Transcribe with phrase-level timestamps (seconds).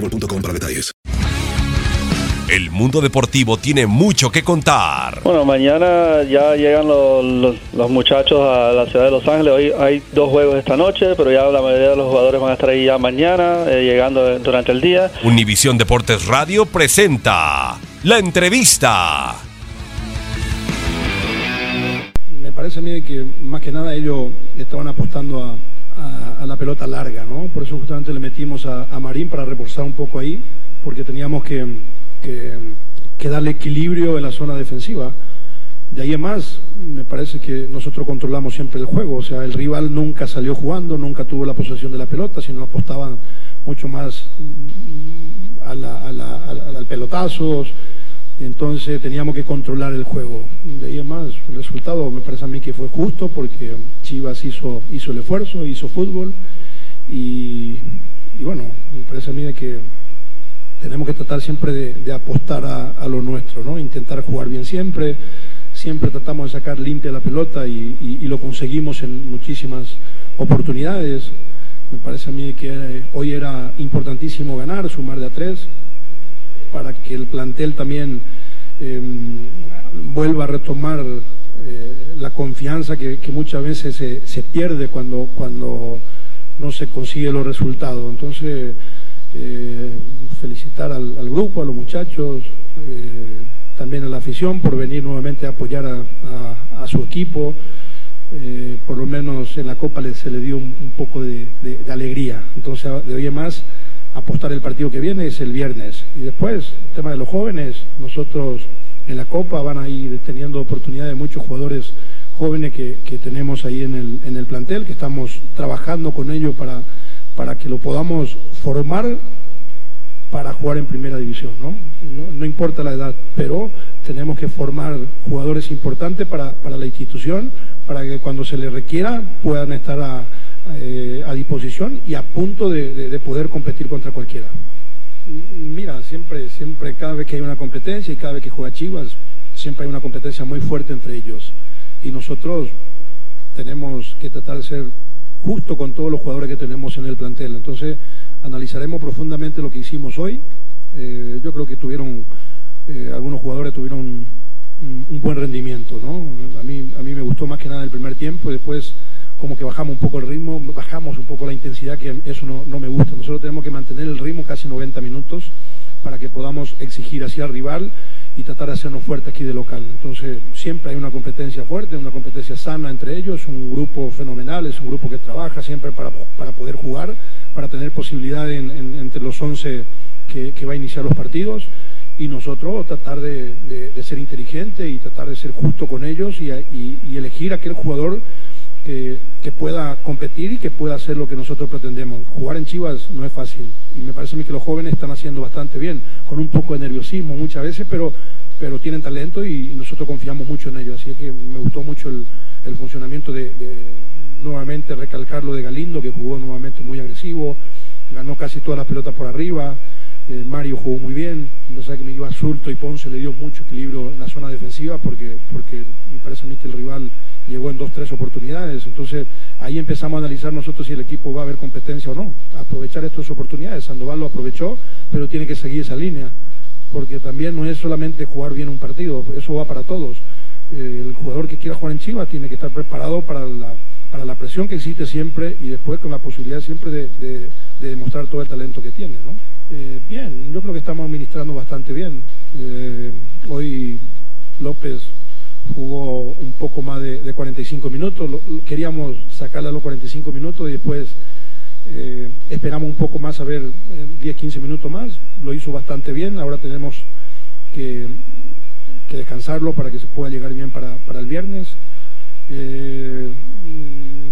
[0.00, 0.92] boostmobile.com para detalles.
[2.50, 5.20] El mundo deportivo tiene mucho que contar.
[5.22, 9.52] Bueno, mañana ya llegan los, los- los muchachos a la ciudad de Los Ángeles.
[9.52, 12.54] Hoy hay dos juegos esta noche, pero ya la mayoría de los jugadores van a
[12.54, 15.10] estar ahí ya mañana, eh, llegando durante el día.
[15.24, 19.34] Univisión Deportes Radio presenta la entrevista.
[22.40, 24.28] Me parece a mí que más que nada ellos
[24.58, 25.54] estaban apostando a,
[25.98, 27.44] a- la pelota larga, ¿no?
[27.52, 30.42] Por eso justamente le metimos a, a Marín para reforzar un poco ahí,
[30.84, 31.66] porque teníamos que,
[32.22, 32.56] que-
[33.18, 35.12] que darle equilibrio en la zona defensiva.
[35.90, 39.52] De ahí en más, me parece que nosotros controlamos siempre el juego, o sea, el
[39.54, 43.16] rival nunca salió jugando, nunca tuvo la posesión de la pelota, sino apostaban
[43.66, 44.26] mucho más
[45.64, 47.68] a la- a la- pelotazos,
[48.40, 50.44] entonces teníamos que controlar el juego.
[50.80, 53.72] De ahí en más, el resultado me parece a mí que fue justo porque
[54.02, 56.32] Chivas hizo, hizo el esfuerzo, hizo fútbol
[57.10, 57.76] y,
[58.40, 58.64] bueno,
[58.96, 59.78] me parece a mí que
[60.80, 63.78] tenemos que tratar siempre de, apostar a, a lo nuestro, ¿no?
[63.78, 65.16] Intentar jugar bien siempre,
[65.72, 69.96] siempre tratamos de sacar limpia la pelota y, y- y lo conseguimos en muchísimas
[70.36, 71.30] oportunidades.
[71.90, 75.66] Me parece a mí que eh, hoy era importantísimo ganar, sumar de a tres,
[76.72, 78.20] para que el plantel también
[78.80, 79.00] eh,
[80.14, 81.04] vuelva a retomar
[81.64, 85.98] eh, la confianza que, muchas veces se, pierde cuando, cuando
[86.58, 88.10] no se consigue los resultados.
[88.10, 88.74] Entonces,
[89.34, 89.90] eh,
[90.40, 93.42] felicitar al, grupo, a los muchachos, eh,
[93.76, 97.54] también a la afición por venir nuevamente a apoyar a, su equipo.
[98.86, 101.48] Por lo menos en la Copa se le dio un, poco de,
[101.90, 102.42] alegría.
[102.56, 103.62] Entonces, de hoy más,
[104.14, 106.04] apostar el partido que viene es el viernes.
[106.16, 108.62] Y después, el tema de los jóvenes, nosotros
[109.06, 111.92] en la Copa van a ir teniendo oportunidad de muchos jugadores
[112.36, 116.54] jóvenes que, que tenemos ahí en el, en el plantel, que estamos trabajando con ellos
[116.54, 116.82] para,
[117.34, 119.06] para que lo podamos formar
[120.30, 121.70] para jugar en primera división, ¿no?
[121.70, 123.70] No, no importa la edad, pero
[124.06, 127.50] tenemos que formar jugadores importantes para, para la institución,
[127.86, 130.24] para que cuando se les requiera puedan estar a,
[130.74, 134.48] eh, a disposición y a punto de, de- de poder competir contra cualquiera.
[135.26, 138.74] M- Mira, siempre, siempre, cada vez que hay una competencia y cada vez que juega
[138.74, 139.08] Chivas,
[139.54, 141.52] siempre hay una competencia muy fuerte entre ellos.
[142.02, 142.68] Y nosotros
[143.56, 144.84] tenemos que tratar de ser
[145.42, 147.56] justo con todos los jugadores que tenemos en el plantel.
[147.56, 147.96] Entonces,
[148.42, 150.40] analizaremos profundamente lo que hicimos hoy.
[150.96, 152.24] Eh, yo creo que tuvieron,
[152.86, 154.26] eh, algunos jugadores tuvieron un,
[155.10, 156.58] un buen rendimiento, ¿no?
[156.58, 158.94] A mí, a mí me gustó más que nada el primer tiempo y después
[159.40, 162.64] como que bajamos un poco el ritmo, bajamos un poco la intensidad, que eso no,
[162.66, 163.12] no me gusta.
[163.16, 165.50] Nosotros tenemos que mantener el ritmo casi 90 minutos
[166.02, 167.90] para que podamos exigir hacia el rival
[168.36, 169.82] y tratar de hacernos fuerte aquí de local.
[169.90, 174.78] Entonces, siempre hay una competencia fuerte, una competencia sana entre ellos, un grupo fenomenal, es
[174.80, 177.14] un grupo que trabaja siempre para, para poder jugar,
[177.54, 179.84] para tener posibilidad en- en- entre los 11
[180.32, 181.64] que, que va a iniciar los partidos
[182.18, 186.40] y nosotros tratar de, de- de ser inteligente y tratar de ser justo con ellos
[186.40, 188.20] y, y- y elegir aquel jugador
[189.42, 192.26] que, pueda competir y que pueda hacer lo que nosotros pretendemos.
[192.28, 195.10] Jugar en Chivas no es fácil y me parece a mí que los jóvenes están
[195.10, 198.12] haciendo bastante bien, con un poco de nerviosismo muchas veces, pero,
[198.58, 201.00] pero tienen talento y, nosotros confiamos mucho en ellos.
[201.00, 202.26] Así que me gustó mucho el,
[202.76, 203.74] funcionamiento de, de,
[204.42, 207.56] nuevamente recalcar lo de Galindo, que jugó nuevamente muy agresivo,
[208.14, 209.74] ganó casi todas las pelotas por arriba.
[210.28, 213.62] Eh, Mario jugó muy bien, pensaba que me iba Sulto y Ponce le dio mucho
[213.62, 217.10] equilibrio en la zona defensiva porque, porque me parece a mí que el rival
[217.48, 218.86] llegó en dos, tres oportunidades.
[218.86, 219.26] Entonces
[219.60, 222.32] ahí empezamos a analizar nosotros si el equipo va a haber competencia o no.
[222.56, 223.84] Aprovechar estas oportunidades.
[223.84, 224.78] Sandoval lo aprovechó,
[225.10, 226.30] pero tiene que seguir esa línea.
[226.92, 230.16] Porque también no es solamente jugar bien un partido, eso va para todos.
[230.72, 233.74] Eh, el jugador que quiera jugar en Chivas tiene que estar preparado para la,
[234.10, 237.50] para la presión que existe siempre y después con la posibilidad siempre de, de,
[237.80, 239.14] de demostrar todo el talento que tiene.
[239.24, 239.32] ¿no?
[239.70, 242.22] Eh, bien, yo creo que estamos administrando bastante bien.
[242.58, 243.12] Eh,
[243.48, 243.98] hoy
[244.60, 245.02] López
[246.58, 248.30] poco más de, de 45 minutos,
[248.66, 251.08] queríamos sacarle a los 45 minutos y después
[251.90, 256.38] eh, esperamos un poco más a ver 10-15 eh, minutos más, lo hizo bastante bien,
[256.38, 256.96] ahora tenemos
[257.74, 258.06] que,
[259.10, 261.68] descansarlo para que se pueda llegar bien para, el viernes.
[262.50, 263.30] Eh,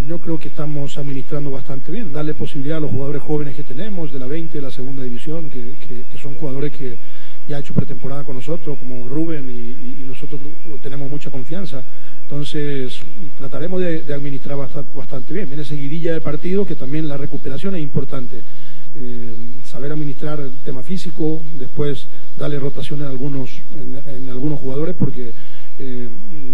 [0.06, 4.12] yo creo que estamos administrando bastante bien, darle posibilidad a los jugadores jóvenes que tenemos,
[4.12, 5.74] de la 20, de la segunda división, que,
[6.20, 6.96] son jugadores que
[7.48, 10.40] ya ha hecho pretemporada con nosotros, como Rubén, y nosotros
[10.82, 11.82] tenemos mucha confianza.
[12.28, 12.98] Entonces,
[13.38, 15.48] trataremos de, administrar bastante, bastante, bien.
[15.48, 18.42] Viene seguidilla de partido, que también la recuperación es importante.
[18.96, 19.34] Eh,
[19.64, 22.06] saber administrar el tema físico, después
[22.36, 23.60] darle rotación en algunos,
[24.06, 25.32] en, algunos jugadores, porque
[25.78, 26.08] eh,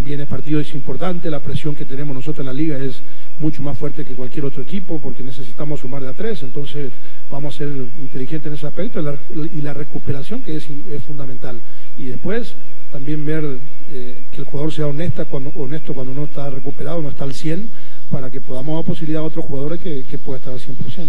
[0.05, 3.01] viene partido es importante, la presión que tenemos nosotros en la liga es
[3.39, 6.91] mucho más fuerte que cualquier otro equipo porque necesitamos sumar de a tres, entonces
[7.31, 7.69] vamos a ser
[8.01, 10.67] inteligentes en ese aspecto y la, recuperación que es,
[11.07, 11.57] fundamental.
[11.97, 12.55] Y después
[12.93, 13.59] también ver
[13.91, 17.35] eh, que el jugador sea honesta cuando, honesto cuando no está recuperado, no está al
[17.35, 17.71] 100,
[18.11, 21.09] para que podamos dar posibilidad a otros jugadores que, que pueda estar al 100%.